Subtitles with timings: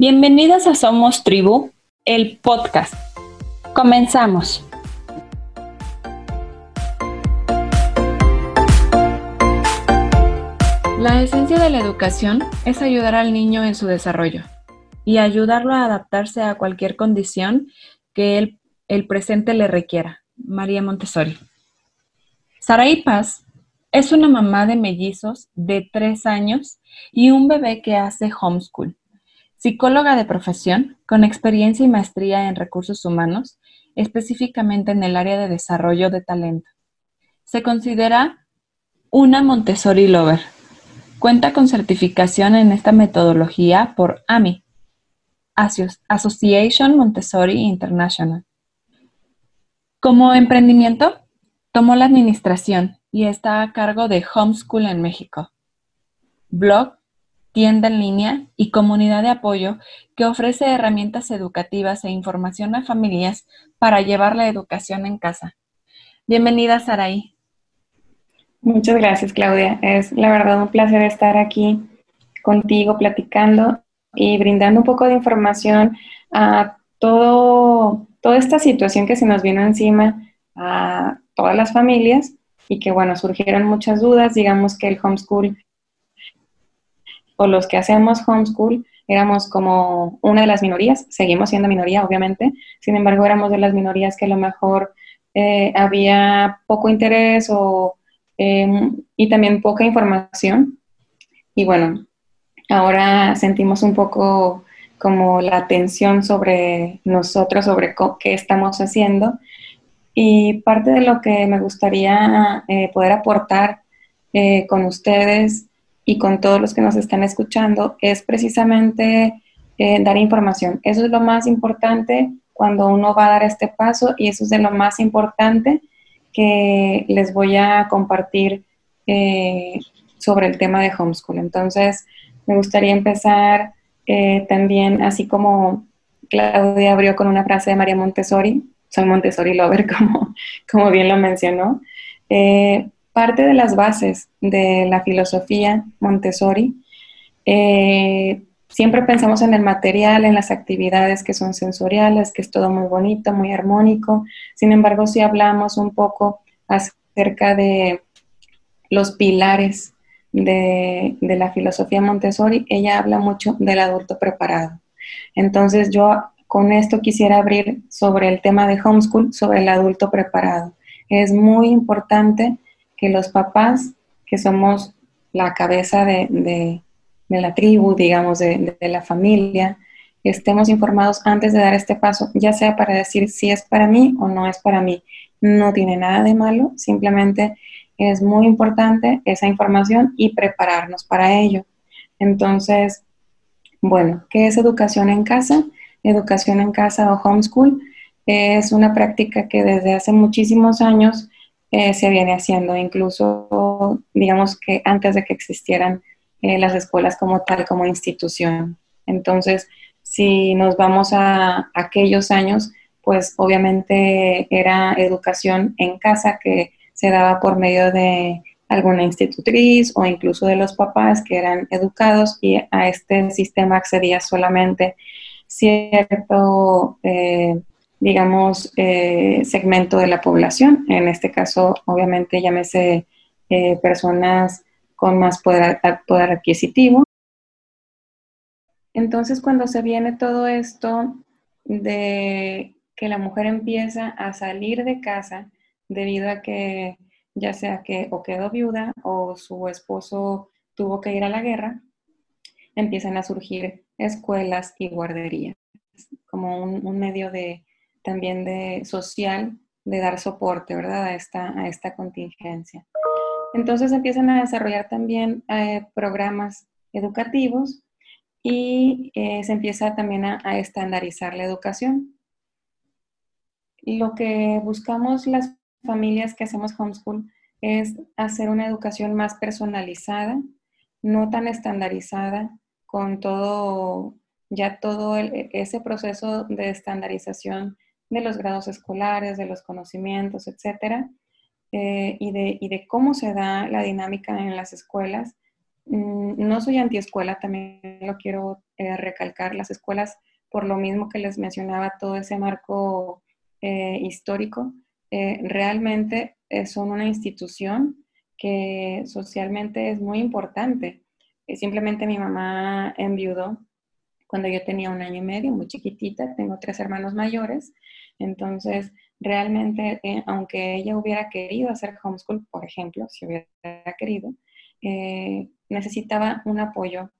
[0.00, 1.72] Bienvenidas a Somos Tribu,
[2.06, 2.94] el podcast.
[3.74, 4.64] Comenzamos.
[10.98, 14.44] La esencia de la educación es ayudar al niño en su desarrollo
[15.04, 17.66] y ayudarlo a adaptarse a cualquier condición
[18.14, 18.56] que
[18.88, 20.22] el, presente le requiera.
[20.34, 21.36] María Montessori.
[22.58, 23.44] Saraí Paz
[23.92, 26.78] es una mamá de mellizos de tres años
[27.12, 28.96] y un bebé que hace homeschool.
[29.60, 33.58] Psicóloga de profesión, con experiencia y maestría en recursos humanos,
[33.94, 36.70] específicamente en el área de desarrollo de talento.
[37.44, 38.46] Se considera
[39.10, 40.40] una Montessori Lover.
[41.18, 44.64] Cuenta con certificación en esta metodología por AMI,
[45.54, 48.46] Association Montessori International.
[50.00, 51.20] Como emprendimiento,
[51.70, 55.50] tomó la administración y está a cargo de Homeschool en México.
[56.48, 56.99] Blog,
[57.52, 59.78] tienda en línea y comunidad de apoyo
[60.16, 63.46] que ofrece herramientas educativas e información a familias
[63.78, 65.56] para llevar la educación en casa.
[66.26, 67.34] Bienvenida, Saraí.
[68.62, 69.78] Muchas gracias, Claudia.
[69.82, 71.80] Es la verdad un placer estar aquí
[72.42, 73.82] contigo platicando
[74.14, 75.96] y brindando un poco de información
[76.30, 80.22] a todo, toda esta situación que se nos vino encima
[80.54, 82.34] a todas las familias
[82.68, 84.34] y que, bueno, surgieron muchas dudas.
[84.34, 85.56] Digamos que el homeschool
[87.40, 92.52] o los que hacemos homeschool éramos como una de las minorías, seguimos siendo minoría, obviamente,
[92.80, 94.92] sin embargo, éramos de las minorías que a lo mejor
[95.32, 97.96] eh, había poco interés o,
[98.36, 100.78] em, y también poca información.
[101.54, 102.04] Y bueno,
[102.68, 104.64] ahora sentimos un poco
[104.98, 109.38] como la atención sobre nosotros, sobre qué estamos haciendo
[110.12, 113.80] y parte de lo que me gustaría eh, poder aportar
[114.34, 115.69] eh, con ustedes
[116.10, 119.40] y con todos los que nos están escuchando es precisamente
[119.78, 120.80] eh, dar información.
[120.82, 124.50] Eso es lo más importante cuando uno va a dar este paso y eso es
[124.50, 125.80] de lo más importante
[126.32, 128.64] que les voy a compartir
[130.18, 131.38] sobre el tema de homeschool.
[131.38, 132.06] Entonces,
[132.46, 133.74] me gustaría empezar
[134.48, 135.86] también, así como
[136.28, 140.34] Claudia abrió con una frase de María Montessori, soy Montessori Lover, como,
[140.70, 141.80] como bien lo mencionó.
[142.28, 146.74] Eh, parte de las bases de la filosofía Montessori,
[147.44, 152.70] eh, siempre pensamos en el material, en las actividades que son sensoriales, que es todo
[152.70, 154.24] muy bonito, muy armónico.
[154.54, 158.02] Sin embargo, si hablamos un poco acerca de
[158.90, 159.94] los pilares
[160.32, 164.80] de, de, la filosofía Montessori, ella habla mucho del adulto preparado.
[165.34, 170.72] Entonces yo con esto quisiera abrir sobre el tema de homeschool, sobre el adulto preparado.
[171.08, 172.56] Es muy importante
[173.00, 173.94] que los papás,
[174.26, 174.94] que somos
[175.32, 176.82] la cabeza de,
[177.28, 179.78] la tribu, digamos, de, de, la familia,
[180.22, 184.14] estemos informados antes de dar este paso, ya sea para decir si es para mí
[184.20, 185.02] o no es para mí.
[185.40, 187.56] No tiene nada de malo, simplemente
[187.96, 191.64] es muy importante esa información y prepararnos para ello.
[192.18, 193.02] Entonces,
[193.80, 195.64] bueno, ¿qué es educación en casa?
[196.02, 197.80] educación en casa o homeschool
[198.26, 201.28] es una práctica que desde hace muchísimos años
[201.70, 206.02] eh, se viene haciendo, incluso digamos que antes de que existieran
[206.42, 208.78] eh, las escuelas como tal, como institución.
[209.06, 209.68] Entonces,
[210.02, 212.72] si nos vamos a aquellos años,
[213.02, 220.06] pues obviamente era educación en casa que se daba por medio de alguna institutriz o
[220.06, 224.96] incluso de los papás que eran educados y a este sistema accedía solamente
[225.50, 227.60] cierto, eh,
[228.00, 230.84] digamos, eh, segmento de la población.
[230.88, 233.06] En este caso, obviamente, llámese
[233.48, 234.64] eh, personas
[234.96, 237.04] con más poder, poder adquisitivo.
[238.92, 241.14] Entonces, cuando se viene todo esto
[241.64, 245.50] de que la mujer empieza a salir de casa
[245.88, 246.98] debido a que
[247.34, 251.80] ya sea que o quedó viuda o su esposo tuvo que ir a la guerra,
[252.74, 255.56] empiezan a surgir escuelas y guarderías,
[256.26, 257.64] como un, medio de
[258.02, 261.04] también de social de dar soporte, ¿verdad?
[261.04, 262.86] A esta, a esta contingencia.
[263.54, 267.82] Entonces empiezan a desarrollar también eh, programas educativos
[268.42, 272.16] y eh, se empieza también a, a, estandarizar la educación.
[273.82, 277.30] Lo que buscamos las familias que hacemos homeschool
[277.60, 280.40] es hacer una educación más personalizada,
[281.02, 282.50] no tan estandarizada,
[282.90, 284.14] con todo,
[284.48, 287.78] ya todo ese proceso de estandarización
[288.10, 291.08] de los grados escolares, de los conocimientos, etcétera,
[291.72, 295.36] eh, y, de, y, de, cómo se da la dinámica en las escuelas,
[295.86, 299.54] mm, no soy antiescuela, también lo quiero eh, recalcar.
[299.54, 300.18] Las escuelas,
[300.50, 303.22] por lo mismo que les mencionaba, todo ese marco
[303.60, 304.72] eh, histórico,
[305.12, 306.36] realmente
[306.66, 308.04] son una institución
[308.38, 311.02] que socialmente es muy importante.
[311.56, 313.58] simplemente mi mamá enviudó
[314.30, 317.74] cuando yo tenía un año y medio, muy chiquitita, tengo tres hermanos mayores,
[318.20, 323.46] entonces realmente, eh, aunque ella hubiera querido hacer homeschool, por ejemplo, si hubiera
[323.98, 324.32] querido,
[324.82, 327.10] eh, necesitaba un apoyo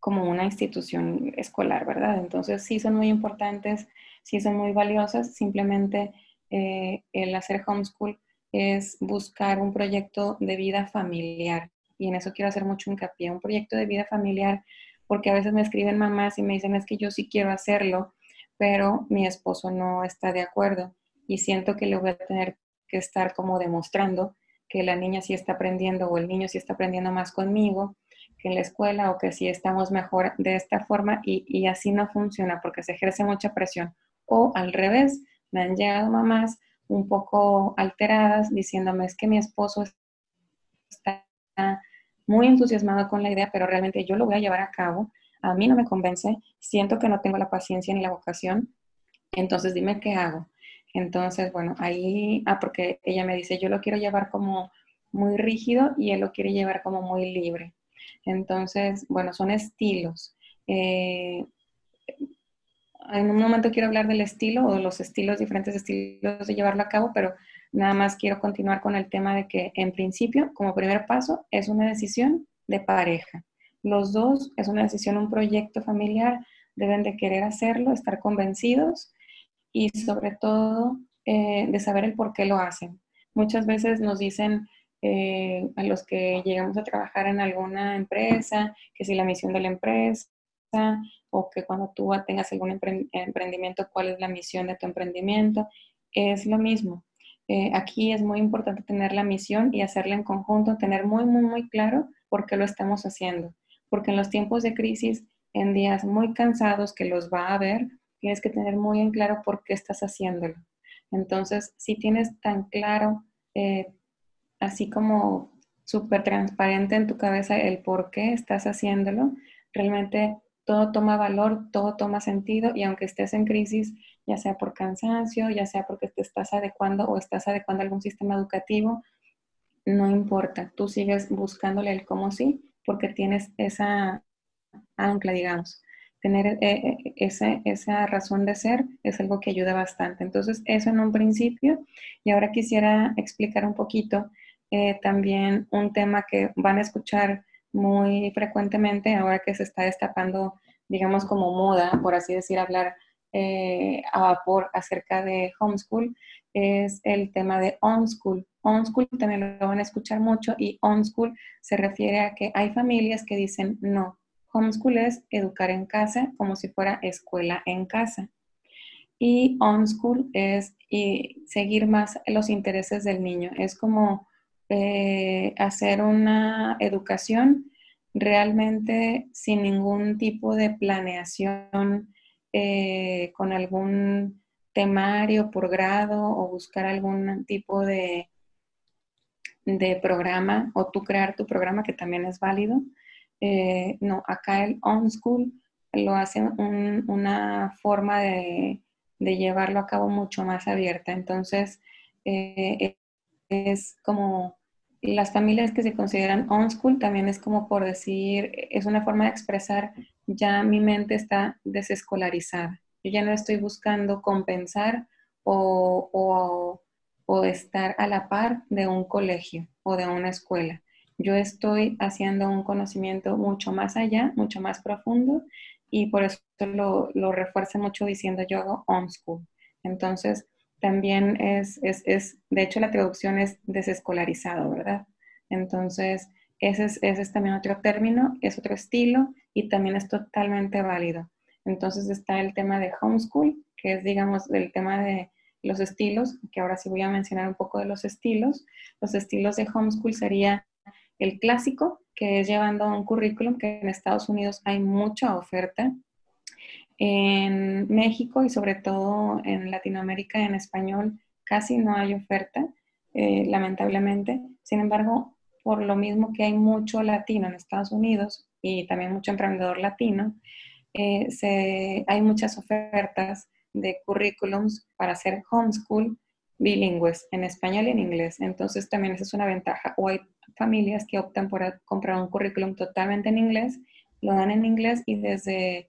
[0.00, 2.18] como una institución escolar, ¿verdad?
[2.18, 3.88] Entonces sí son muy importantes,
[4.22, 6.12] sí son muy valiosas, simplemente
[6.50, 8.18] eh, el hacer homeschool
[8.52, 11.70] es buscar un proyecto de vida familiar.
[11.98, 14.64] Y en eso quiero hacer mucho hincapié, un proyecto de vida familiar
[15.08, 18.14] porque a veces me escriben mamás y me dicen es que yo sí quiero hacerlo,
[18.58, 20.94] pero mi esposo no está de acuerdo
[21.26, 24.36] y siento que le voy a tener que estar como demostrando
[24.68, 27.96] que la niña sí está aprendiendo o el niño sí está aprendiendo más conmigo
[28.38, 31.92] que en la escuela o que sí estamos mejor de esta forma y, y así
[31.92, 33.94] no funciona porque se ejerce mucha presión.
[34.26, 36.58] O al revés, me han llegado mamás
[36.88, 39.84] un poco alteradas diciéndome es que mi esposo
[40.90, 41.24] está
[42.26, 45.10] muy entusiasmado con la idea, pero realmente yo lo voy a llevar a cabo.
[45.42, 48.74] A mí no me convence, siento que no tengo la paciencia ni la vocación,
[49.32, 50.48] entonces dime qué hago.
[50.94, 54.70] Entonces, bueno, ahí, ah, porque ella me dice, yo lo quiero llevar como
[55.12, 57.74] muy rígido y él lo quiere llevar como muy libre.
[58.24, 60.34] Entonces, bueno, son estilos.
[60.66, 61.44] Eh,
[63.12, 66.82] en un momento quiero hablar del estilo o de los estilos, diferentes estilos de llevarlo
[66.82, 67.34] a cabo, pero
[67.72, 71.68] Nada más quiero continuar con el tema de que en principio, como primer paso, es
[71.68, 73.44] una decisión de pareja.
[73.82, 76.44] Los dos es una decisión, un proyecto familiar,
[76.74, 79.12] deben de querer hacerlo, estar convencidos
[79.72, 83.00] y sobre todo eh, de saber el por qué lo hacen.
[83.34, 84.68] Muchas veces nos dicen
[85.02, 89.60] eh, a los que llegamos a trabajar en alguna empresa, que si la misión de
[89.60, 90.28] la empresa
[91.30, 92.80] o que cuando tú tengas algún
[93.12, 95.68] emprendimiento, cuál es la misión de tu emprendimiento,
[96.12, 97.04] es lo mismo.
[97.48, 101.42] Eh, aquí es muy importante tener la misión y hacerla en conjunto, tener muy, muy,
[101.42, 103.54] muy claro por qué lo estamos haciendo.
[103.88, 107.88] Porque en los tiempos de crisis, en días muy cansados que los va a haber,
[108.20, 110.54] tienes que tener muy en claro por qué estás haciéndolo.
[111.10, 113.24] Entonces, si tienes tan claro,
[113.54, 113.92] eh,
[114.60, 115.52] así como
[115.84, 119.32] súper transparente en tu cabeza el por qué estás haciéndolo,
[119.72, 123.94] realmente todo toma valor, todo toma sentido y aunque estés en crisis,
[124.26, 128.34] ya sea por cansancio, ya sea porque te estás adecuando o estás adecuando algún sistema
[128.34, 129.02] educativo,
[129.86, 134.24] no importa, tú sigues buscándole el cómo sí, porque tienes esa
[134.96, 135.82] ancla, digamos.
[136.22, 140.24] Tener eh, eh, esa razón de ser es algo que ayuda bastante.
[140.24, 141.84] Entonces, eso en un principio.
[142.24, 144.30] Y ahora quisiera explicar un poquito
[144.70, 150.54] eh, también un tema que van a escuchar muy frecuentemente ahora que se está destapando,
[150.88, 152.96] digamos, como moda, por así decir, hablar
[153.34, 156.16] eh, a vapor acerca de homeschool,
[156.54, 158.46] es el tema de on-school.
[158.62, 163.24] On-school también lo van a escuchar mucho y on-school se refiere a que hay familias
[163.24, 164.18] que dicen no,
[164.52, 168.28] homeschool es educar en casa como si fuera escuela en casa.
[169.18, 170.74] Y on-school es
[171.46, 173.50] seguir más los intereses del niño.
[173.58, 174.28] Es como
[174.68, 177.72] eh, hacer una educación
[178.14, 182.14] realmente sin ningún tipo de planeación,
[182.52, 184.42] eh, con algún
[184.78, 188.30] temario por grado o buscar algún tipo de,
[189.64, 192.80] de programa o tú crear tu programa que también es válido.
[193.40, 195.52] Eh, no, acá el on-school
[195.92, 198.80] lo hace una forma de,
[199.18, 201.10] llevarlo a cabo mucho más abierta.
[201.10, 201.80] Entonces,
[203.48, 204.58] es como
[205.02, 209.30] las familias que se consideran on-school también es como por decir, es una forma de
[209.30, 209.92] expresar,
[210.28, 212.80] ya mi mente está desescolarizada.
[213.04, 215.06] Yo ya no estoy buscando compensar
[215.44, 216.80] o,
[217.26, 220.82] o estar a la par de un colegio o de una escuela.
[221.18, 225.42] Yo estoy haciendo un conocimiento mucho más allá, mucho más profundo
[225.90, 229.46] y por eso lo, lo refuerza mucho diciendo yo hago on-school.
[229.82, 230.46] Entonces,
[230.80, 235.06] también es, es, es, de hecho la traducción es desescolarizado, ¿verdad?
[235.50, 236.28] Entonces,
[236.60, 241.28] ese es, ese es también otro término, es otro estilo y también es totalmente válido.
[241.68, 245.30] Entonces está el tema de homeschool, que es, digamos, el tema de
[245.62, 248.64] los estilos, que ahora sí voy a mencionar un poco de los estilos.
[249.00, 250.66] Los estilos de homeschool sería
[251.18, 255.92] el clásico, que es llevando un currículum, que en Estados Unidos hay mucha oferta,
[256.98, 262.66] en México y sobre todo en Latinoamérica en español casi no hay oferta,
[263.14, 264.42] eh, lamentablemente.
[264.62, 269.30] Sin embargo, por lo mismo que hay mucho latino en Estados Unidos y también mucho
[269.30, 270.34] emprendedor latino,
[270.94, 276.18] eh, se, hay muchas ofertas de currículums para hacer homeschool
[276.58, 278.40] bilingües en español y en inglés.
[278.40, 279.94] Entonces también esa es una ventaja.
[279.96, 280.20] O hay
[280.56, 283.78] familias que optan por comprar un currículum totalmente en inglés,
[284.20, 285.88] lo dan en inglés y desde,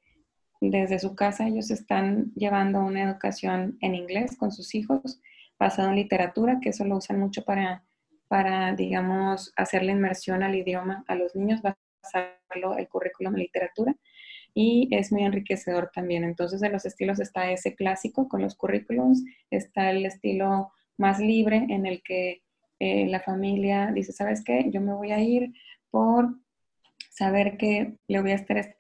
[0.62, 5.20] desde su casa ellos están llevando una educación en inglés con sus hijos,
[5.58, 7.84] basado en literatura, que eso lo usan mucho para,
[8.28, 13.96] para digamos, hacer la inmersión al idioma a los niños, basarlo el currículum en literatura
[14.54, 16.24] y es muy enriquecedor también.
[16.24, 21.66] Entonces, de los estilos está ese clásico con los currículums, está el estilo más libre
[21.70, 22.42] en el que
[22.80, 24.70] eh, la familia dice, ¿sabes qué?
[24.72, 25.54] Yo me voy a ir
[25.92, 26.36] por
[27.10, 28.76] saber que le voy a estar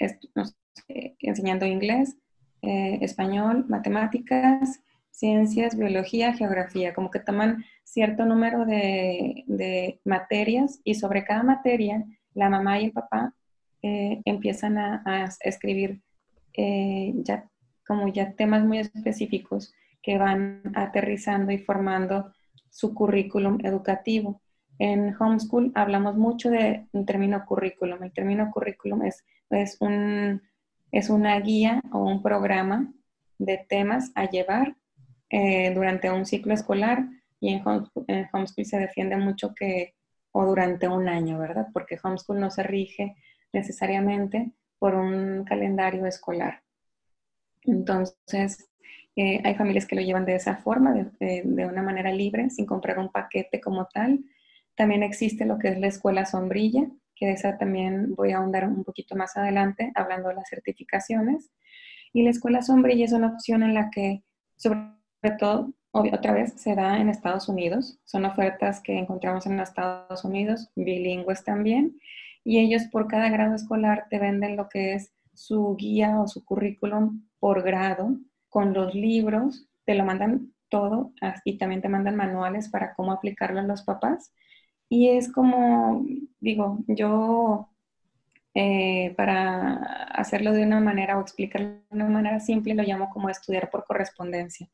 [1.20, 2.18] enseñando inglés,
[2.62, 10.96] eh, español, matemáticas, ciencias, biología, geografía, como que toman cierto número de, de materias y
[10.96, 13.34] sobre cada materia la mamá y el papá
[13.82, 16.02] eh, empiezan a, escribir
[16.54, 17.50] eh, ya
[17.88, 22.34] como ya temas muy específicos que van aterrizando y formando
[22.70, 24.42] su currículum educativo.
[24.78, 28.04] En homeschool hablamos mucho de un término currículum.
[28.04, 30.42] El término currículum es, es, un,
[30.92, 32.94] es una guía o un programa
[33.38, 34.76] de temas a llevar
[35.30, 37.08] eh, durante un ciclo escolar
[37.40, 37.64] y en
[38.08, 39.96] en homeschool se defiende mucho que,
[40.32, 41.68] o durante un año, ¿verdad?
[41.74, 43.16] Porque homeschool no se rige
[43.54, 46.64] necesariamente por un calendario escolar.
[47.64, 48.70] Entonces,
[49.16, 53.00] eh, hay familias que lo llevan de esa forma, de, una manera libre, sin comprar
[53.00, 54.20] un paquete como tal.
[54.76, 58.66] También existe lo que es la escuela sombrilla, que de esa también voy a ahondar
[58.66, 61.52] un poquito más adelante, hablando de las certificaciones.
[62.14, 64.24] Y la escuela sombrilla es una opción en la que,
[64.56, 64.88] sobre
[65.38, 68.00] todo, otra vez, se da en Estados Unidos.
[68.06, 72.00] Son ofertas que encontramos en Estados Unidos, bilingües también
[72.50, 76.44] y ellos por cada grado escolar te venden lo que es su guía o su
[76.44, 78.18] currículum por grado
[78.50, 81.14] con los libros, te lo mandan todo
[81.46, 84.34] y también te mandan manuales para cómo aplicarlo a los papás.
[84.90, 86.04] Y es como,
[86.40, 87.70] digo, yo
[88.56, 93.30] eh, para hacerlo de una manera o explicarlo de una manera simple lo llamo como
[93.30, 94.68] estudiar por correspondencia.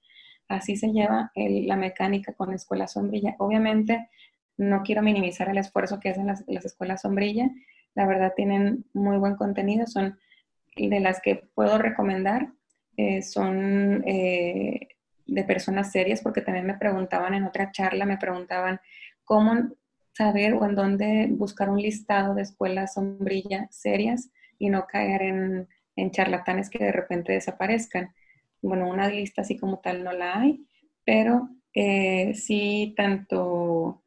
[0.47, 3.35] Así se lleva la mecánica con la escuela sombrilla.
[3.37, 4.07] Obviamente
[4.57, 7.49] no quiero minimizar el esfuerzo que hacen las, escuelas sombrilla.
[7.93, 10.17] La verdad tienen muy buen contenido, son
[10.75, 12.49] de las que puedo recomendar.
[12.97, 14.87] Eh, son eh,
[15.25, 18.79] de personas serias, porque también me preguntaban en otra charla, me preguntaban
[19.23, 19.75] cómo
[20.13, 25.67] saber o en dónde buscar un listado de escuelas sombrilla serias y no caer en,
[26.11, 28.13] charlatanes que de repente desaparezcan.
[28.61, 30.65] Bueno, una lista así como tal no la hay,
[31.05, 34.03] pero eh, sí tanto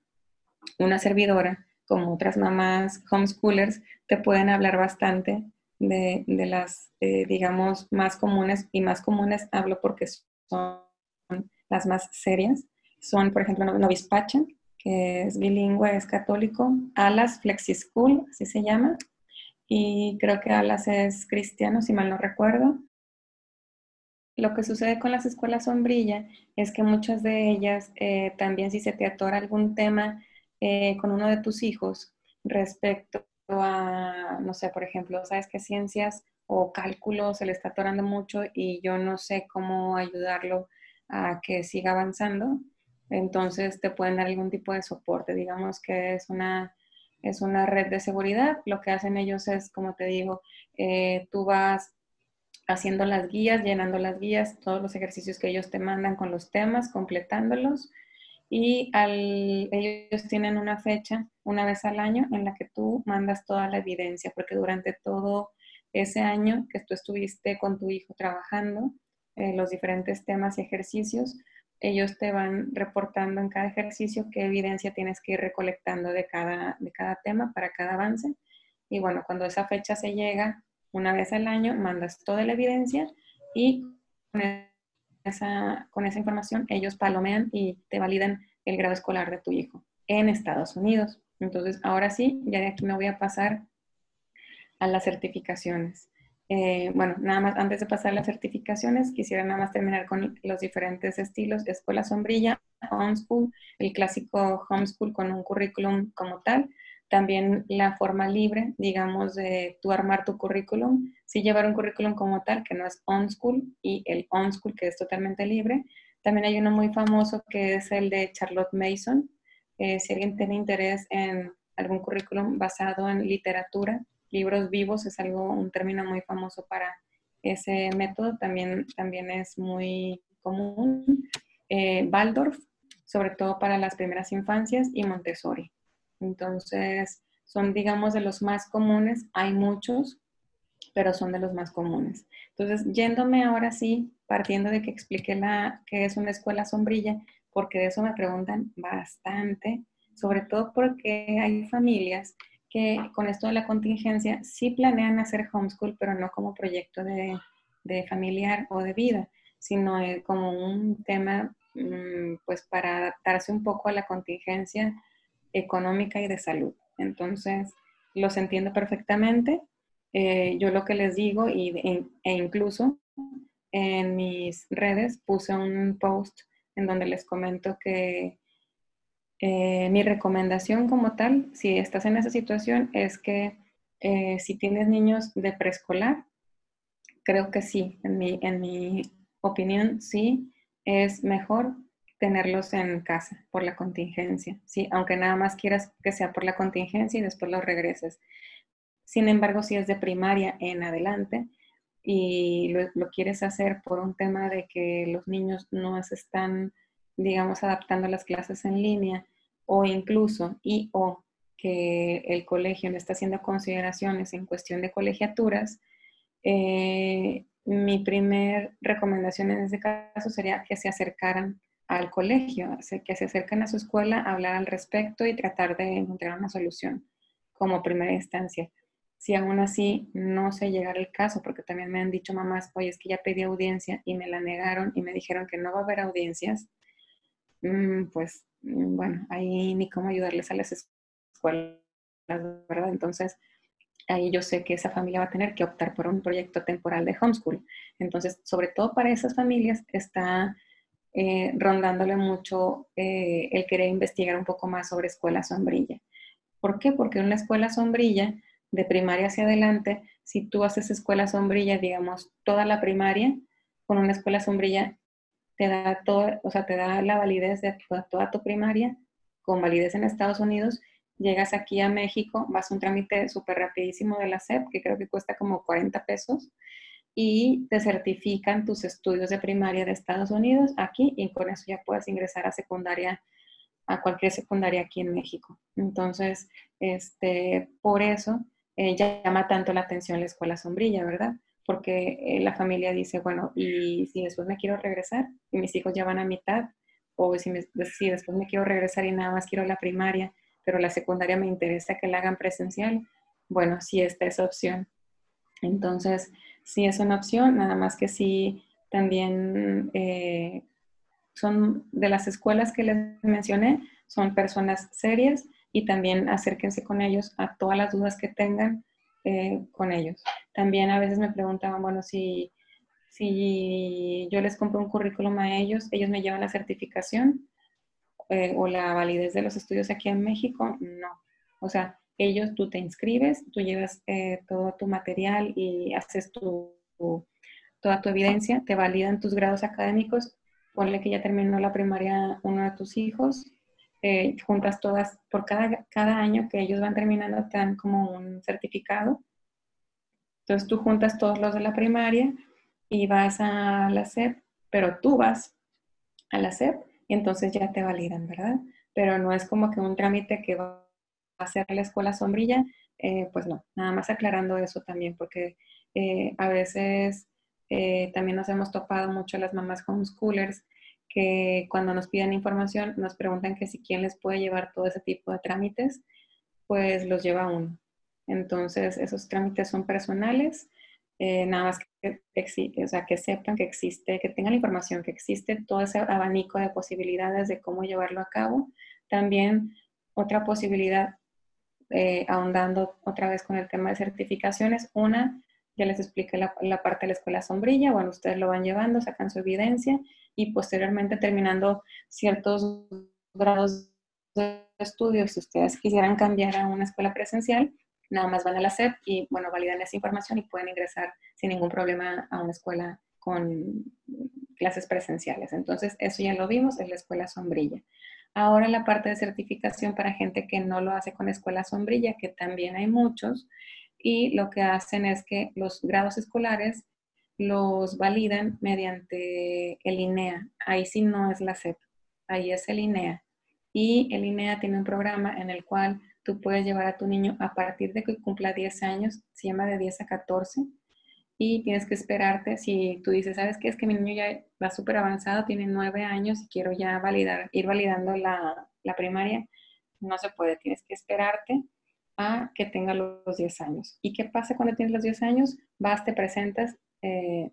[0.79, 5.45] una servidora, como otras mamás homeschoolers, te pueden hablar bastante
[5.79, 10.81] de, las, eh, digamos, más comunes, y más comunes hablo porque son
[11.69, 12.65] las más serias.
[13.01, 14.41] Son, por ejemplo, Novispacha,
[14.79, 18.97] que es bilingüe, es católico, Alas Flexi School, así se llama,
[19.67, 22.79] y creo que Alas es cristiano, si mal no recuerdo.
[24.37, 28.79] Lo que sucede con las escuelas sombrilla es que muchas de ellas eh, también si
[28.79, 30.23] se te atora algún tema
[30.61, 32.13] eh, con uno de tus hijos
[32.45, 38.03] respecto a, no sé, por ejemplo, sabes que ciencias o cálculo se le está atorando
[38.03, 40.69] mucho y yo no sé cómo ayudarlo
[41.09, 42.59] a que siga avanzando,
[43.11, 45.35] entonces te pueden dar algún tipo de soporte.
[45.35, 46.75] Digamos que es una,
[47.23, 48.59] es una red de seguridad.
[48.67, 50.43] Lo que hacen ellos es, como te digo,
[50.77, 51.95] eh, tú vas
[52.67, 56.51] haciendo las guías, llenando las guías, todos los ejercicios que ellos te mandan con los
[56.51, 57.91] temas, completándolos
[58.51, 63.69] y ellos tienen una fecha una vez al año en la que tú mandas toda
[63.69, 65.51] la evidencia, porque durante todo
[65.93, 68.93] ese año que tú estuviste con tu hijo trabajando
[69.37, 71.37] eh, los diferentes temas y ejercicios,
[71.81, 76.77] ellos te van reportando en cada ejercicio qué evidencia tienes que ir recolectando de cada,
[76.81, 78.35] de cada tema para cada avance.
[78.89, 83.07] Y bueno, cuando esa fecha se llega una vez al año, mandas toda la evidencia
[83.55, 83.85] y
[84.33, 84.43] con
[85.29, 90.77] esa información ellos palomean y te validan el grado escolar de tu hijo en Estados
[90.77, 91.21] Unidos.
[91.41, 93.63] Entonces, ahora sí, ya de aquí me voy a pasar
[94.79, 96.09] a las certificaciones.
[96.49, 100.39] Eh, bueno, nada más, antes de pasar a las certificaciones, quisiera nada más terminar con
[100.43, 106.71] los diferentes estilos, escuela sombrilla, homeschool, el clásico homeschool con un currículum como tal,
[107.09, 112.43] también la forma libre, digamos, de tú armar tu currículum, sí llevar un currículum como
[112.43, 115.85] tal, que no es on school, y el on school, que es totalmente libre.
[116.23, 119.31] También hay uno muy famoso que es el de Charlotte Mason.
[119.79, 125.51] Eh, si alguien tiene interés en algún currículum basado en literatura, libros vivos es algo,
[125.53, 126.95] un término muy famoso para
[127.43, 131.29] ese método, también, también es muy común.
[131.69, 132.59] Eh, Waldorf,
[133.05, 135.71] sobre todo para las primeras infancias, y Montessori.
[136.21, 140.19] Entonces, son, digamos, de los más comunes, hay muchos,
[140.95, 142.27] pero son de los más comunes.
[142.57, 147.21] Entonces, yéndome ahora sí, partiendo de que expliqué la, que es una escuela sombrilla,
[147.53, 149.83] porque de eso me preguntan bastante,
[150.15, 152.37] sobre todo porque hay familias
[152.69, 157.39] que con esto de la contingencia sí planean hacer homeschool, pero no como proyecto de,
[158.09, 163.93] familiar o de vida, sino como un tema mm, pues para adaptarse un poco a
[163.93, 164.95] la contingencia
[165.53, 166.75] económica y de salud.
[166.99, 167.73] Entonces,
[168.15, 169.61] los entiendo perfectamente.
[170.13, 172.99] Eh, yo lo que les digo, y, e incluso
[173.73, 176.41] en mis redes puse un post
[176.75, 178.39] en donde les comento que
[179.41, 183.57] eh, mi recomendación como tal, si estás en esa situación, es que
[184.01, 186.25] eh, si tienes niños de preescolar,
[187.25, 189.03] creo que sí, en mi, en mi
[189.41, 190.53] opinión, sí,
[190.85, 191.75] es mejor
[192.19, 196.57] tenerlos en casa por la contingencia, sí, aunque nada más quieras que sea por la
[196.57, 198.21] contingencia y después los regreses.
[199.05, 201.47] Sin embargo, si es de primaria en adelante
[202.03, 206.73] y lo, lo quieres hacer por un tema de que los niños no se están
[207.19, 209.27] digamos, adaptando las clases en línea
[209.67, 211.25] o incluso y o
[211.57, 215.81] que el colegio no está haciendo consideraciones en cuestión de colegiaturas,
[216.45, 223.25] eh, mi primer recomendación en ese caso sería que se acercaran al colegio, que se
[223.25, 227.09] acerquen a su escuela a hablar al respecto y tratar de encontrar una solución
[227.53, 228.71] como primera instancia.
[229.17, 232.89] Si aún así no se llegara el caso, porque también me han dicho mamás, oye,
[232.89, 235.81] es que ya pedí audiencia y me la negaron y me dijeron que no va
[235.81, 236.69] a haber audiencias,
[237.63, 241.79] Mm, pues mm, bueno, ahí ni cómo ayudarles a las escuelas,
[242.29, 242.89] ¿verdad?
[242.91, 243.37] Entonces,
[244.09, 247.05] ahí yo sé que esa familia va a tener que optar por un proyecto temporal
[247.05, 247.65] de homeschool.
[247.99, 250.57] Entonces, sobre todo para esas familias está
[251.15, 255.99] eh, rondándole mucho eh, el querer investigar un poco más sobre escuela sombrilla.
[256.61, 256.93] ¿Por qué?
[256.93, 258.35] Porque una escuela sombrilla,
[258.71, 263.35] de primaria hacia adelante, si tú haces escuela sombrilla, digamos, toda la primaria,
[263.87, 264.99] con una escuela sombrilla
[265.57, 267.77] te da todo, o sea, te da la validez de
[268.11, 268.97] toda, tu primaria,
[269.43, 270.81] con validez en Estados Unidos,
[271.17, 274.97] llegas aquí a México, vas a un trámite súper rapidísimo de la SEP, que creo
[274.97, 276.49] que cuesta como 40 pesos,
[277.21, 281.83] y te certifican tus estudios de primaria de Estados Unidos aquí, y con eso ya
[281.85, 283.21] puedes ingresar a secundaria,
[283.89, 285.59] a cualquier secundaria aquí en México.
[285.75, 288.39] Entonces, este, por eso
[288.77, 291.35] eh, llama tanto la atención la escuela sombrilla, ¿verdad?
[291.67, 295.93] porque eh, la familia dice, bueno, y si después me quiero regresar y mis hijos
[295.95, 296.67] ya van a mitad,
[297.17, 297.53] o si,
[297.99, 301.49] si después me quiero regresar y nada más quiero la primaria, pero la secundaria me
[301.49, 303.07] interesa que la hagan presencial,
[303.49, 304.87] bueno, sí está esa opción.
[305.61, 306.31] Entonces,
[306.69, 310.63] sí es una opción, nada más que sí también eh,
[311.35, 317.33] son de las escuelas que les mencioné, son personas serias y también acérquense con ellos
[317.39, 318.85] a todas las dudas que tengan
[319.25, 320.23] eh, con ellos.
[320.53, 322.53] También a veces me preguntaban, bueno, si,
[323.09, 327.49] si yo les compro un currículum a ellos, ellos me llevan la certificación
[328.29, 331.09] eh, o la validez de los estudios aquí en México, no.
[331.61, 336.75] O sea, ellos, tú te inscribes, tú llevas eh, todo tu material y haces tu,
[337.81, 340.37] toda tu evidencia, te validan tus grados académicos,
[340.75, 343.53] ponle que ya terminó la primaria uno de tus hijos,
[344.03, 348.43] eh, juntas todas, por cada, cada año que ellos van terminando, te dan como un
[348.43, 349.23] certificado.
[350.41, 352.33] Entonces tú juntas todos los de la primaria
[352.89, 354.39] y vas a la SEP,
[354.71, 355.57] pero tú vas
[356.31, 358.57] a la SEP y entonces ya te validan, ¿verdad?
[358.93, 360.88] Pero no es como que un trámite que va
[361.39, 362.65] hacer la escuela sombrilla,
[362.99, 365.57] eh, pues no, nada más aclarando eso también, porque
[365.95, 367.27] eh, a veces
[368.15, 370.65] también nos hemos topado mucho las mamás homeschoolers
[371.09, 375.01] que cuando nos piden información nos preguntan que si quién les puede llevar todo ese
[375.01, 376.01] tipo de trámites,
[376.67, 377.79] pues los lleva uno.
[378.27, 380.69] Entonces, esos trámites son personales,
[381.19, 382.21] eh, nada más que,
[382.85, 386.59] o sea, que sepan que existe, que tengan la información, que existe todo ese abanico
[386.59, 388.69] de posibilidades de cómo llevarlo a cabo.
[389.09, 389.75] También
[390.15, 391.17] otra posibilidad,
[391.91, 395.43] eh, ahondando otra vez con el tema de certificaciones, una,
[395.77, 399.31] ya les expliqué la, parte de la escuela sombrilla, bueno, ustedes lo van llevando, sacan
[399.31, 399.99] su evidencia
[400.35, 402.85] y posteriormente terminando ciertos
[403.33, 403.91] grados
[404.35, 407.73] de estudio, si ustedes quisieran cambiar a una escuela presencial,
[408.11, 411.51] nada más van a la SEP y, bueno, validan esa información y pueden ingresar sin
[411.51, 413.85] ningún problema a una escuela con
[414.57, 415.53] clases presenciales.
[415.53, 417.83] Entonces, eso ya lo vimos, es la escuela sombrilla.
[418.35, 422.29] Ahora la parte de certificación para gente que no lo hace con escuela sombrilla, que
[422.29, 423.49] también hay muchos,
[423.99, 426.85] y lo que hacen es que los grados escolares
[427.37, 430.49] los validan mediante el INEA.
[430.67, 431.77] Ahí sí no es la SEP,
[432.27, 433.25] ahí es el INEA.
[433.73, 437.37] Y el INEA tiene un programa en el cual tú puedes llevar a tu niño
[437.41, 440.63] a partir de que cumpla 10 años, se llama de 10 a 14,
[441.39, 443.69] y tienes que esperarte si tú dices, ¿sabes qué?
[443.69, 447.49] Es que mi niño ya va súper avanzado, tiene 9 años y quiero ya validar,
[447.53, 449.47] ir validando la, la primaria,
[450.01, 451.63] no se puede, tienes que esperarte
[452.17, 453.99] a que tenga los 10 años.
[454.03, 455.57] ¿Y qué pasa cuando tienes los 10 años?
[455.79, 457.53] Vas, te presentas, eh,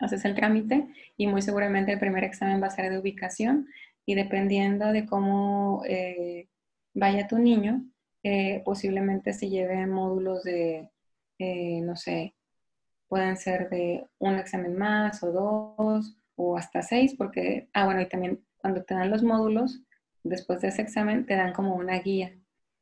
[0.00, 3.68] haces el trámite y muy seguramente el primer examen va a ser de ubicación
[4.04, 6.48] y dependiendo de cómo eh,
[6.94, 7.84] vaya tu niño,
[8.24, 10.90] eh, posiblemente se lleve módulos de,
[11.82, 12.34] no sé,
[13.08, 18.08] pueden ser de un examen más o dos o hasta seis, porque, ah, bueno, y
[18.08, 19.82] también cuando te dan los módulos,
[20.22, 22.32] después de ese examen, te dan como una guía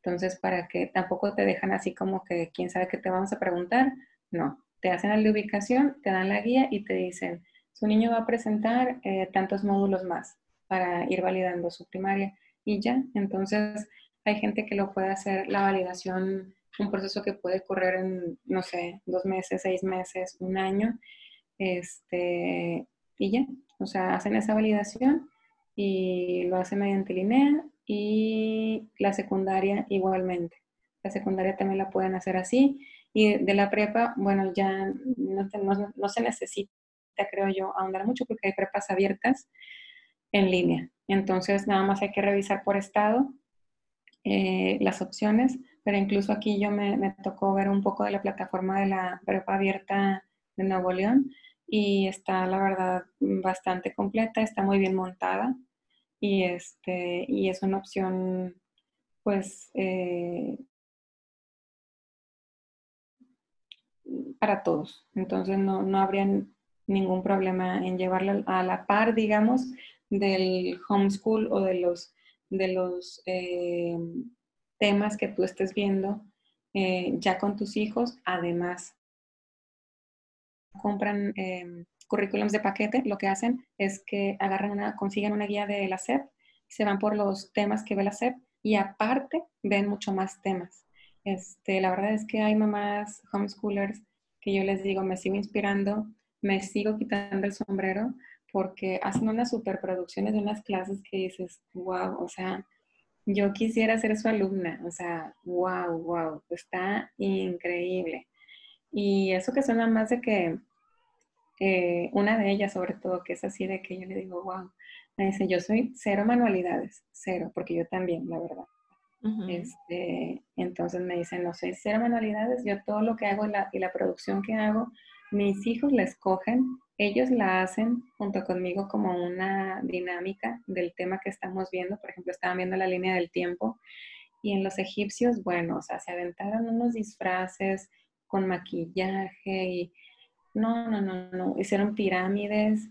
[0.06, 3.40] entonces, para que tampoco te dejan así como que quién sabe qué te vamos a
[3.40, 3.92] preguntar,
[4.30, 8.18] no, te hacen la ubicación, te dan la guía y te dicen, su niño va
[8.18, 13.02] a presentar eh, tantos módulos más para ir validando su primaria y ya.
[13.14, 13.88] Entonces,
[14.24, 18.62] hay gente que lo puede hacer la validación, un proceso que puede correr en, no
[18.62, 20.98] sé, dos meses, seis meses, un año,
[21.58, 22.86] este,
[23.18, 23.46] y ya.
[23.78, 25.28] O sea, hacen esa validación
[25.74, 30.56] y lo hacen mediante Linea y la secundaria igualmente.
[31.02, 32.80] La secundaria también la pueden hacer así.
[33.12, 36.70] Y de la prepa, bueno, ya no, se necesita,
[37.30, 39.48] creo yo, ahondar mucho porque hay prepas abiertas
[40.32, 40.90] en línea.
[41.08, 43.32] Entonces, nada más hay que revisar por estado
[44.24, 48.80] eh, las opciones, pero incluso aquí yo me, tocó ver un poco de la plataforma
[48.80, 50.24] de la prepa abierta
[50.56, 51.30] de Nuevo León
[51.64, 55.54] y está, la verdad, bastante completa, está muy bien montada
[56.18, 58.60] y, este, y es una opción,
[59.22, 60.58] pues, eh,
[64.40, 65.06] para todos.
[65.14, 66.26] Entonces no, no habría
[66.88, 69.70] ningún problema en llevarla a la par, digamos,
[70.10, 72.12] del homeschool o de los,
[72.50, 73.96] de los eh,
[74.78, 76.24] temas que tú estés viendo
[76.74, 78.18] eh, ya con tus hijos.
[78.24, 78.96] Además,
[80.72, 81.32] compran
[82.06, 85.98] currículums de paquete, lo que hacen es que agarran una, consiguen una guía de la
[85.98, 86.22] SEP,
[86.68, 90.84] se van por los temas que ve la SEP y aparte ven mucho más temas.
[91.24, 94.00] Este, la verdad es que hay mamás homeschoolers
[94.40, 96.06] que yo les digo, me sigo inspirando,
[96.40, 98.14] me sigo quitando el sombrero
[98.52, 102.64] porque hacen unas superproducciones de unas clases que dices, wow, o sea,
[103.26, 108.28] yo quisiera ser su alumna, o sea, wow, wow, está increíble.
[108.92, 110.58] Y eso que suena más de que
[111.58, 114.70] eh, una de ellas sobre todo, que es así de que yo le digo, wow,
[115.16, 118.64] me dice, yo soy cero manualidades, cero, porque yo también, la verdad.
[119.48, 123.80] este, entonces me dicen, no soy cero manualidades, yo todo lo que hago la, y
[123.80, 124.92] la producción que hago,
[125.32, 131.30] mis hijos la escogen, ellos la hacen junto conmigo como una dinámica del tema que
[131.30, 131.98] estamos viendo.
[132.00, 133.78] Por ejemplo, estaban viendo la línea del tiempo
[134.42, 137.90] y en los egipcios, bueno, o sea, se aventaron unos disfraces
[138.26, 139.92] con maquillaje y
[140.54, 141.54] no, no, no, no.
[141.58, 142.88] Hicieron pirámides,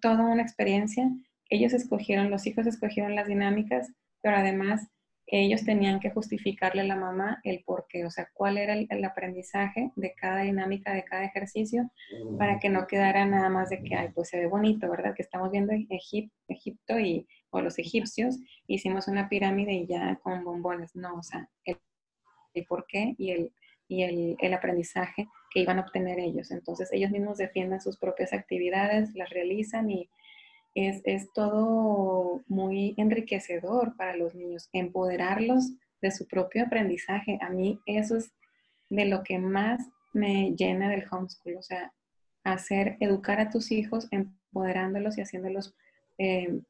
[0.00, 1.08] toda una experiencia.
[1.50, 4.88] Ellos escogieron, los hijos escogieron las dinámicas, pero además
[5.26, 9.04] ellos tenían que justificarle a la mamá el por qué, o sea, cuál era el,
[9.04, 11.90] aprendizaje de cada dinámica, de cada ejercicio,
[12.38, 15.14] para que no quedara nada más de que, ay, pues se ve bonito, ¿verdad?
[15.14, 20.94] Que estamos viendo Egipto y, o los egipcios, hicimos una pirámide y ya con bombones.
[20.94, 21.78] No, o sea, el,
[22.52, 23.52] el por qué y el,
[23.88, 26.50] y el, el, aprendizaje que iban a obtener ellos.
[26.50, 30.10] Entonces ellos mismos defienden sus propias actividades, las realizan y
[30.74, 37.38] es, es todo muy enriquecedor para los niños, empoderarlos de su propio aprendizaje.
[37.40, 38.32] A mí eso es
[38.90, 39.80] de lo que más
[40.12, 41.92] me llena del homeschool, o sea,
[42.44, 45.74] hacer, educar a tus hijos, empoderándolos y haciéndolos
[46.18, 46.60] eh,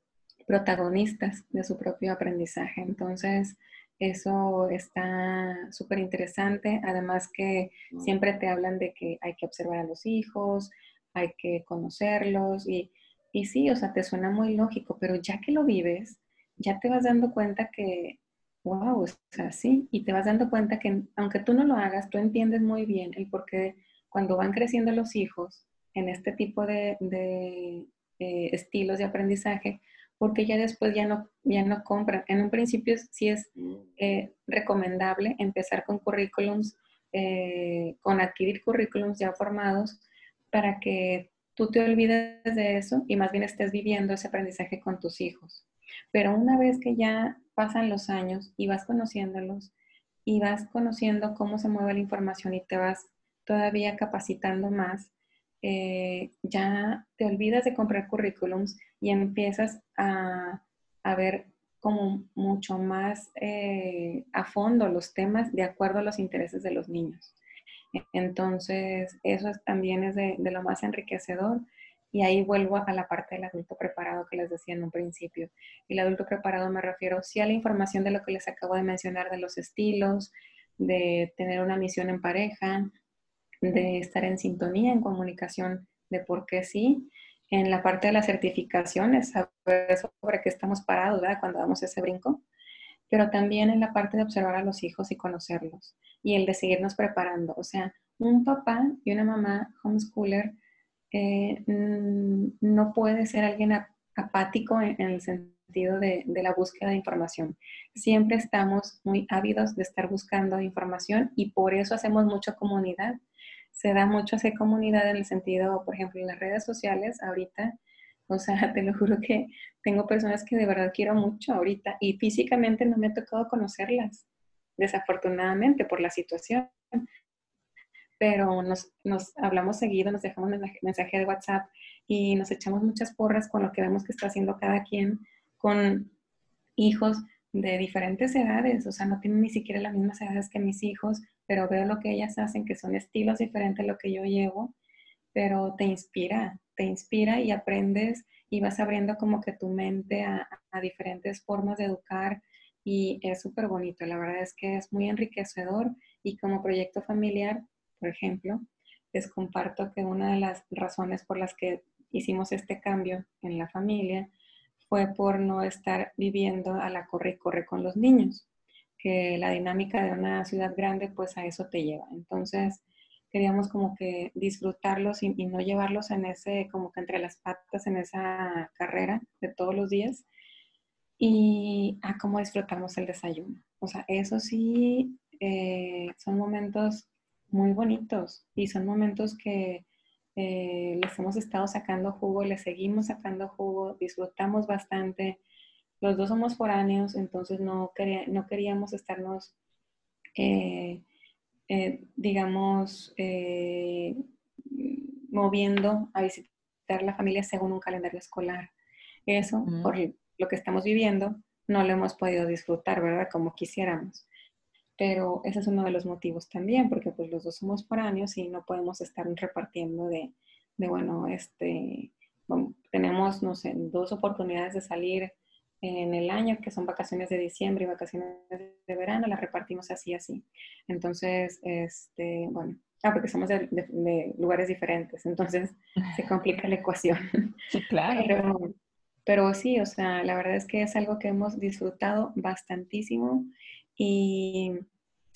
[0.46, 2.80] protagonistas de su propio aprendizaje.
[2.80, 3.56] Entonces,
[3.98, 6.80] eso está súper interesante.
[6.84, 7.70] Además que
[8.04, 10.70] siempre te hablan de que hay que observar a los hijos,
[11.12, 12.90] hay que conocerlos y,
[13.34, 16.20] y sí, o sea, te suena muy lógico, pero ya que lo vives,
[16.56, 18.20] ya te vas dando cuenta que,
[18.62, 22.08] wow, o sea, sí, y te vas dando cuenta que aunque tú no lo hagas,
[22.10, 23.74] tú entiendes muy bien el por qué
[24.08, 26.96] cuando van creciendo los hijos en este tipo de,
[28.20, 29.80] eh, estilos de aprendizaje,
[30.16, 32.22] porque ya después ya no, ya no compran.
[32.28, 33.50] En un principio sí es
[33.96, 36.76] eh, recomendable empezar con currículums,
[37.12, 39.98] eh, con adquirir currículums ya formados
[40.52, 45.00] para que tú te olvides de eso y más bien estés viviendo ese aprendizaje con
[45.00, 45.64] tus hijos.
[46.10, 49.72] Pero una vez que ya pasan los años y vas conociéndolos
[50.24, 53.06] y vas conociendo cómo se mueve la información y te vas
[53.44, 55.10] todavía capacitando más,
[55.62, 60.62] eh, ya te olvidas de comprar currículums y empiezas a,
[61.16, 61.46] ver
[61.80, 66.88] como mucho más eh, a fondo los temas de acuerdo a los intereses de los
[66.88, 67.34] niños.
[68.12, 71.60] Entonces, eso también es de, lo más enriquecedor.
[72.12, 75.50] Y ahí vuelvo a la parte del adulto preparado que les decía en un principio.
[75.88, 78.84] El adulto preparado me refiero sí a la información de lo que les acabo de
[78.84, 80.32] mencionar, de los estilos,
[80.78, 82.88] de tener una misión en pareja,
[83.60, 87.10] de estar en sintonía, en comunicación de por qué sí.
[87.50, 91.40] En la parte de las certificaciones, saber sobre qué estamos parados, ¿verdad?
[91.40, 92.42] Cuando damos ese brinco.
[93.08, 95.96] Pero también en la parte de observar a los hijos y conocerlos.
[96.22, 97.54] Y el de seguirnos preparando.
[97.56, 100.54] O sea, un papá y una mamá homeschooler
[101.12, 103.72] eh, mm, no puede ser alguien
[104.16, 107.56] apático en, el sentido de, la búsqueda de información.
[107.94, 113.16] Siempre estamos muy ávidos de estar buscando información y por eso hacemos mucha comunidad
[113.74, 117.76] se da mucho hacer comunidad en el sentido, por ejemplo, en las redes sociales ahorita,
[118.26, 119.46] o sea, te lo juro que
[119.82, 124.26] tengo personas que de verdad quiero mucho ahorita y físicamente no me ha tocado conocerlas,
[124.76, 126.68] desafortunadamente por la situación.
[128.18, 128.92] Pero nos,
[129.36, 131.68] hablamos seguido, nos dejamos mensaje, mensaje de WhatsApp
[132.06, 135.20] y nos echamos muchas porras con lo que vemos que está haciendo cada quien
[135.58, 136.10] con
[136.76, 137.18] hijos
[137.52, 141.22] de diferentes edades, o sea, no tienen ni siquiera las mismas edades que mis hijos,
[141.46, 144.74] pero veo lo que ellas hacen, que son estilos diferentes a lo que yo llevo,
[145.34, 150.48] pero te inspira, te inspira y aprendes y vas abriendo como que tu mente a,
[150.80, 152.42] diferentes formas de educar
[152.84, 155.90] y es súper bonito, la verdad es que es muy enriquecedor
[156.22, 157.62] y como proyecto familiar,
[157.98, 158.60] por ejemplo,
[159.12, 163.68] les comparto que una de las razones por las que hicimos este cambio en la
[163.68, 164.28] familia
[164.88, 168.46] fue por no estar viviendo a la corre y corre con los niños
[168.98, 172.06] que la dinámica de una ciudad grande pues a eso te lleva.
[172.12, 172.82] Entonces
[173.34, 177.96] queríamos como que disfrutarlos y, no llevarlos en ese, como que entre las patas en
[177.96, 180.24] esa carrera de todos los días
[181.18, 183.60] y a cómo disfrutamos el desayuno.
[183.80, 187.08] O sea, eso sí, eh, son momentos
[187.48, 189.84] muy bonitos y son momentos que
[190.36, 195.40] eh, les hemos estado sacando jugo, les seguimos sacando jugo, disfrutamos bastante
[196.00, 197.90] los dos somos foráneos, entonces no,
[198.28, 199.56] no queríamos estarnos,
[200.36, 201.02] eh,
[201.68, 204.16] eh, digamos, eh,
[205.30, 208.70] moviendo a visitar la familia según un calendario escolar.
[209.26, 209.96] Eso, por
[210.38, 213.28] lo que estamos viviendo, no lo hemos podido disfrutar, ¿verdad?
[213.32, 214.28] Como quisiéramos.
[214.96, 218.48] Pero ese es uno de los motivos también, porque pues los dos somos foráneos y
[218.48, 220.32] no podemos estar repartiendo de,
[220.76, 222.12] de bueno, este,
[222.90, 225.32] tenemos, no sé, dos oportunidades de salir
[225.88, 230.14] en el año, que son vacaciones de diciembre y vacaciones de verano, las repartimos así,
[230.14, 230.42] así.
[230.88, 235.74] Entonces, este, bueno, ah, porque somos de, lugares diferentes, entonces
[236.16, 237.18] se complica la ecuación.
[237.70, 238.22] Sí, claro.
[238.26, 238.74] Pero,
[239.24, 243.44] pero sí, o sea, la verdad es que es algo que hemos disfrutado bastantísimo
[243.96, 244.72] y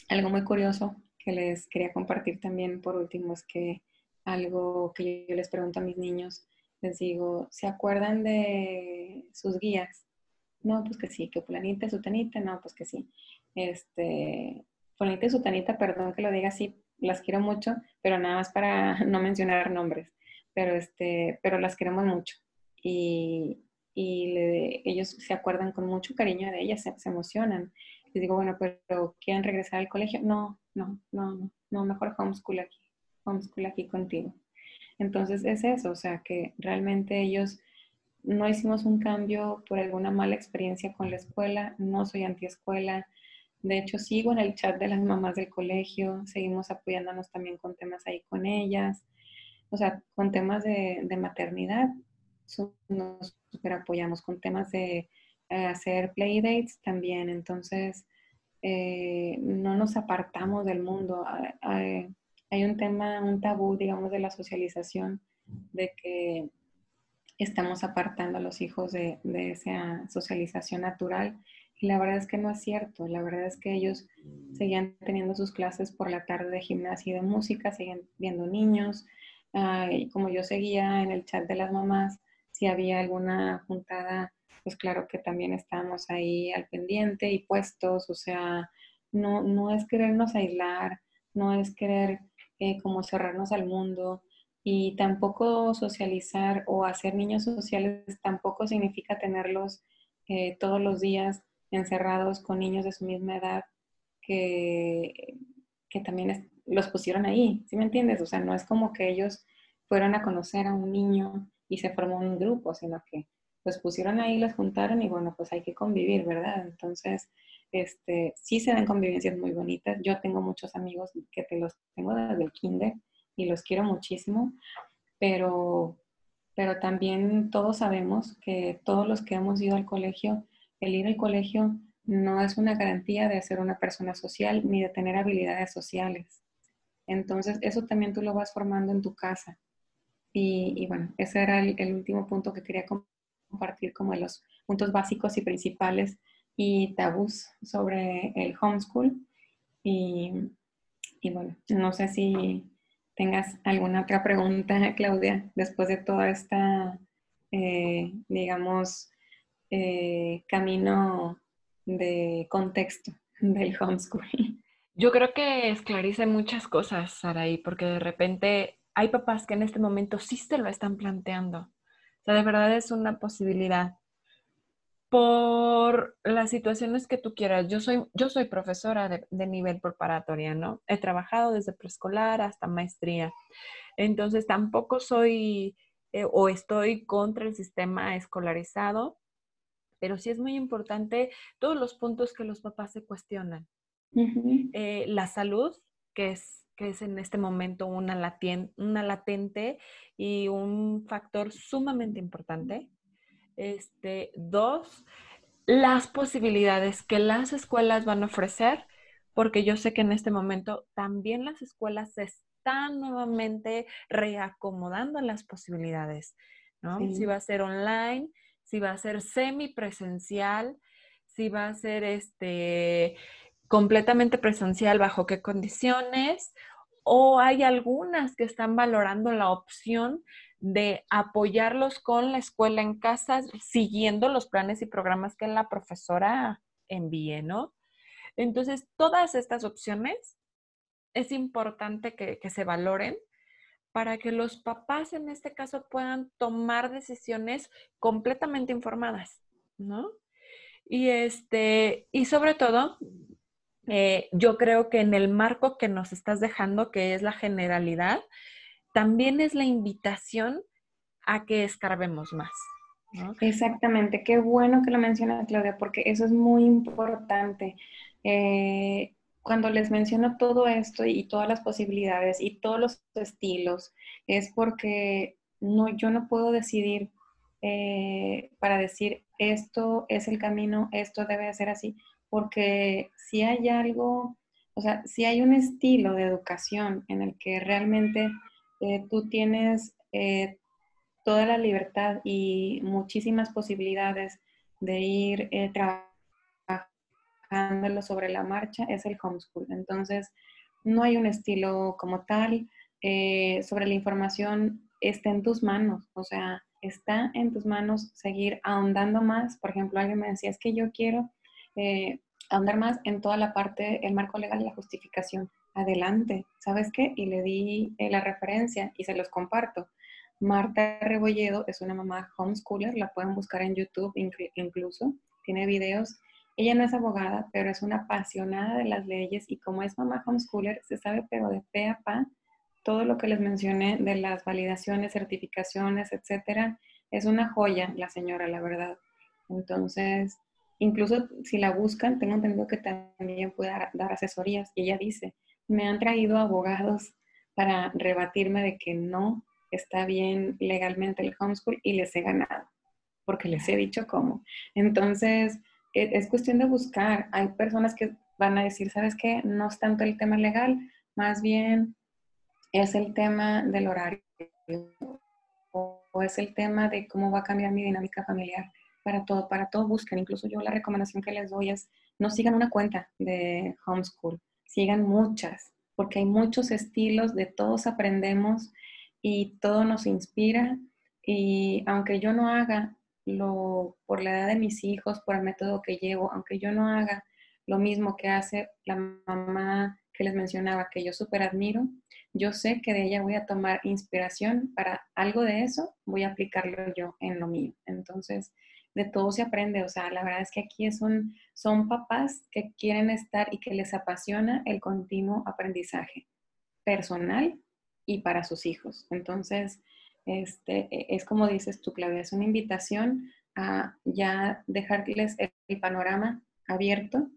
[0.08, 3.82] algo muy curioso que les quería compartir también por último es que
[4.24, 6.46] algo que yo les pregunto a mis niños,
[6.80, 10.07] les digo, ¿se acuerdan de sus guías?
[10.68, 13.08] No, pues que sí, que fulanita y sutanita, no, pues que sí.
[13.54, 14.66] Este,
[14.98, 18.98] fulanita y sutanita, perdón que lo diga así, las quiero mucho, pero nada más para
[19.06, 20.12] no mencionar nombres,
[20.52, 22.36] pero este, pero las queremos mucho.
[22.82, 24.34] Y, y
[24.84, 27.72] ellos se acuerdan con mucho cariño de ellas, se, emocionan.
[28.12, 30.20] Les digo, bueno, pero ¿quieren regresar al colegio?
[30.22, 32.78] No, no, no, no, no, mejor homeschool aquí,
[33.24, 34.34] homeschool aquí contigo.
[34.98, 37.58] Entonces es eso, o sea, que realmente ellos
[38.22, 43.06] no hicimos un cambio por alguna mala experiencia con la escuela, no soy antiescuela.
[43.62, 47.74] De hecho, sigo en el chat de las mamás del colegio, seguimos apoyándonos también con
[47.74, 49.02] temas ahí con ellas,
[49.70, 51.88] o sea, con temas de, maternidad,
[52.88, 55.08] nos super apoyamos, con temas de
[55.48, 58.04] hacer playdates también, entonces
[58.62, 61.24] eh, no nos apartamos del mundo.
[62.50, 65.20] hay un tema, un tabú, digamos, de la socialización,
[65.72, 66.48] de que
[67.44, 71.38] estamos apartando a los hijos de, esa socialización natural.
[71.80, 73.06] Y la verdad es que no es cierto.
[73.06, 74.06] La verdad es que ellos
[74.54, 79.06] seguían teniendo sus clases por la tarde de gimnasia y de música, seguían viendo niños.
[79.90, 82.20] y como yo seguía en el chat de las mamás,
[82.50, 84.32] si había alguna juntada,
[84.64, 88.10] pues claro que también estábamos ahí al pendiente y puestos.
[88.10, 88.70] O sea,
[89.12, 91.00] no, no es querernos aislar,
[91.34, 92.20] no es querer
[92.58, 94.22] eh, como cerrarnos al mundo
[94.70, 99.82] y tampoco socializar o hacer niños sociales tampoco significa tenerlos
[100.28, 103.64] eh, todos los días encerrados con niños de su misma edad
[104.20, 105.38] que,
[105.88, 108.20] que también los pusieron ahí, ¿sí me entiendes?
[108.20, 109.46] O sea, no es como que ellos
[109.88, 113.26] fueron a conocer a un niño y se formó un grupo, sino que
[113.64, 116.66] los pusieron ahí, los juntaron y bueno, pues hay que convivir, ¿verdad?
[116.66, 117.30] Entonces,
[117.72, 119.96] este, sí se dan convivencias muy bonitas.
[120.02, 122.92] Yo tengo muchos amigos que te los tengo desde el kinder
[123.38, 124.52] y los quiero muchísimo,
[125.20, 125.96] pero,
[126.56, 130.44] pero también todos sabemos que todos los que hemos ido al colegio,
[130.80, 134.88] el ir al colegio no es una garantía de ser una persona social ni de
[134.88, 136.42] tener habilidades sociales.
[137.06, 139.56] Entonces, eso también tú lo vas formando en tu casa.
[140.32, 142.86] Y, bueno, ese era el, último punto que quería
[143.50, 146.18] compartir como de los puntos básicos y principales
[146.56, 149.16] y tabús sobre el homeschool.
[149.84, 150.32] Y,
[151.20, 152.64] y bueno, no sé si
[153.18, 156.96] tengas alguna otra pregunta, Claudia, después de toda esta,
[157.50, 159.10] eh, digamos,
[159.70, 161.36] eh, camino
[161.84, 164.24] de contexto del homeschool.
[164.94, 169.80] Yo creo que esclarece muchas cosas, Saraí, porque de repente hay papás que en este
[169.80, 171.58] momento sí se lo están planteando.
[171.58, 173.97] O sea, de verdad es una posibilidad.
[175.10, 177.68] Por las situaciones que tú quieras.
[177.68, 180.82] Yo soy, yo soy profesora de, nivel preparatoria, ¿no?
[180.86, 183.32] He trabajado desde preescolar hasta maestría.
[183.96, 185.76] Entonces tampoco soy
[186.12, 189.18] eh, o estoy contra el sistema escolarizado,
[189.98, 193.66] pero sí es muy importante todos los puntos que los papás se cuestionan.
[194.72, 195.76] Eh, la salud,
[196.14, 198.38] que es que es en este momento una,
[198.76, 199.78] una latente
[200.16, 202.88] y un factor sumamente importante.
[203.58, 205.04] Este, dos,
[205.66, 208.86] las posibilidades que las escuelas van a ofrecer,
[209.34, 215.42] porque yo sé que en este momento también las escuelas se están nuevamente reacomodando las
[215.42, 216.36] posibilidades,
[216.82, 217.00] ¿no?
[217.12, 218.28] Si va a ser online,
[218.62, 220.76] si va a ser semipresencial,
[221.26, 223.16] si va a ser este
[223.66, 226.54] completamente presencial, bajo qué condiciones,
[227.02, 230.22] o hay algunas que están valorando la opción
[230.60, 236.62] de apoyarlos con la escuela en casa, siguiendo los planes y programas que la profesora
[236.88, 237.74] envíe, ¿no?
[238.36, 240.38] Entonces, todas estas opciones
[241.14, 243.16] es importante que, que se valoren
[243.92, 249.42] para que los papás en este caso puedan tomar decisiones completamente informadas,
[249.76, 250.10] ¿no?
[250.84, 252.98] Y este, y sobre todo,
[253.88, 258.20] eh, yo creo que en el marco que nos estás dejando, que es la generalidad,
[258.92, 260.62] también es la invitación
[261.26, 262.50] a que escarbemos más.
[263.40, 267.76] Exactamente, qué bueno que lo mencionas, Claudia, porque eso es muy importante.
[268.22, 273.94] Eh, cuando les menciono todo esto y todas las posibilidades y todos los estilos,
[274.26, 277.10] es porque no, yo no puedo decidir
[277.62, 281.96] eh, para decir esto es el camino, esto debe ser así,
[282.28, 284.36] porque si hay algo,
[284.74, 288.30] o sea, si hay un estilo de educación en el que realmente
[288.80, 290.58] eh, tú tienes eh,
[291.24, 294.40] toda la libertad y muchísimas posibilidades
[294.80, 295.70] de ir eh,
[297.48, 299.66] trabajándolo sobre la marcha, es el homeschool.
[299.70, 300.30] Entonces,
[300.84, 302.68] no hay un estilo como tal.
[303.62, 309.20] sobre la información está en tus manos, o sea, está en tus manos seguir ahondando
[309.20, 309.58] más.
[309.58, 311.30] Por ejemplo, alguien me decía, es que yo quiero
[311.76, 315.50] eh, ahondar más en toda la parte, el marco legal y la justificación.
[315.78, 317.12] Adelante, ¿sabes qué?
[317.14, 319.86] Y le di eh, la referencia y se los comparto.
[320.40, 324.12] Marta Rebolledo es una mamá homeschooler, la pueden buscar en YouTube
[324.56, 325.14] incluso,
[325.44, 326.18] tiene videos.
[326.56, 330.24] Ella no es abogada, pero es una apasionada de las leyes y como es mamá
[330.26, 332.26] homeschooler, se sabe pero de pe a pa
[332.82, 336.80] todo lo que les mencioné de las validaciones, certificaciones, etcétera.
[337.12, 338.98] Es una joya la señora, la verdad.
[339.48, 340.38] Entonces,
[340.78, 344.70] Incluso si la buscan, tengo entendido que también puede dar, asesorías.
[344.74, 345.34] Y ella dice,
[345.68, 347.14] me han traído abogados
[347.54, 352.68] para rebatirme de que no está bien legalmente el homeschool y les he ganado,
[353.24, 354.42] porque les he dicho cómo.
[354.74, 355.58] Entonces,
[355.92, 357.28] e, es, cuestión de buscar.
[357.32, 359.42] Hay personas que van a decir, ¿sabes qué?
[359.44, 360.78] No es tanto el tema legal,
[361.16, 361.96] más bien
[362.72, 364.22] es el tema del horario
[365.72, 368.70] o es el tema de cómo va a cambiar mi dinámica familiar
[369.02, 370.18] para todo, para todo busquen.
[370.18, 375.02] Incluso yo la recomendación que les doy es no sigan una cuenta de homeschool, sigan
[375.02, 378.72] muchas, porque hay muchos estilos, de todos aprendemos
[379.20, 380.78] y todo nos inspira.
[381.22, 382.96] Y aunque yo no haga
[383.26, 386.86] lo por la edad de mis hijos, por el método que llevo, aunque yo no
[386.86, 387.24] haga
[387.66, 388.96] lo mismo que hace la
[389.26, 391.88] mamá que les mencionaba, que yo súper admiro,
[392.32, 396.28] yo sé que de ella voy a tomar inspiración para algo de eso, voy a
[396.28, 397.74] aplicarlo yo en lo mío.
[397.86, 398.52] Entonces,
[398.94, 402.72] de todo se aprende, o sea, la verdad es que aquí son, son papás que
[402.78, 406.26] quieren estar y que les apasiona el continuo aprendizaje
[406.84, 407.58] personal
[408.06, 409.06] y para sus hijos.
[409.10, 409.80] Entonces,
[410.26, 416.42] este, e, es como dices tú, Claudia, es una invitación a ya dejarles el panorama
[416.66, 417.28] abierto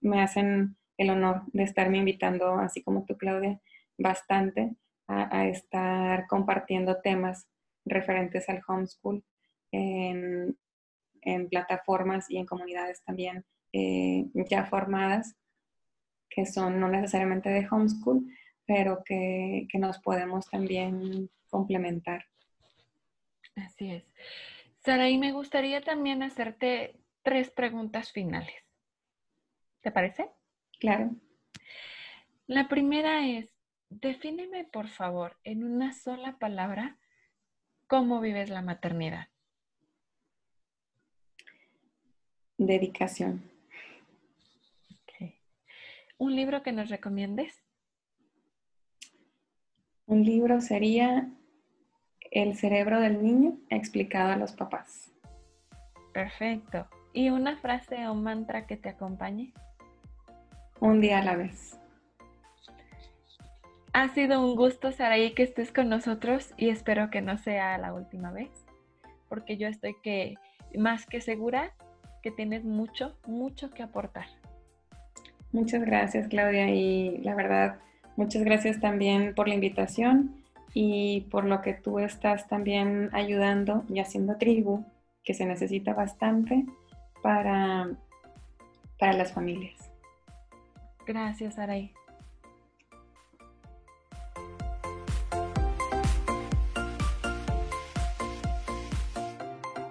[0.05, 3.61] me hacen el honor de estarme invitando, así como tú, Claudia,
[3.99, 4.77] bastante
[5.09, 7.47] a, estar compartiendo temas
[7.85, 9.25] referentes al homeschool
[9.73, 10.57] en,
[11.51, 15.37] plataformas y en comunidades también eh, ya formadas,
[16.29, 18.27] que son no necesariamente de homeschool,
[18.67, 22.27] pero que, que nos podemos también complementar.
[23.57, 24.05] Así es.
[24.85, 28.64] Sara, y me gustaría también hacerte tres preguntas finales.
[29.85, 30.31] ¿Te parece?
[30.81, 31.11] Claro.
[32.47, 33.51] La primera es,
[33.91, 36.97] defíneme por favor en una sola palabra
[37.87, 39.29] cómo vives la maternidad.
[42.57, 43.51] Dedicación.
[46.17, 47.63] ¿Un libro que nos recomiendes?
[50.07, 51.29] Un libro sería
[52.31, 55.13] El cerebro del niño explicado a los papás.
[56.15, 56.89] Perfecto.
[57.13, 59.53] ¿Y una frase o mantra que te acompañe?
[60.85, 61.79] Un día a la vez.
[63.95, 67.95] Ha sido un gusto, Saraí, que estés con nosotros y espero que no sea la
[67.95, 68.51] última vez,
[69.31, 70.35] porque yo estoy que
[70.77, 71.73] más que segura
[72.23, 74.27] que tienes mucho, mucho que aportar.
[75.53, 77.79] Muchas gracias, Claudia, y la verdad,
[78.17, 80.37] muchas gracias también por la invitación
[80.75, 84.85] y por lo que tú estás también ayudando y haciendo tribu,
[85.23, 86.67] que se necesita bastante
[87.23, 87.89] para,
[88.99, 89.84] para las familias.
[91.07, 91.93] Gracias, Aray.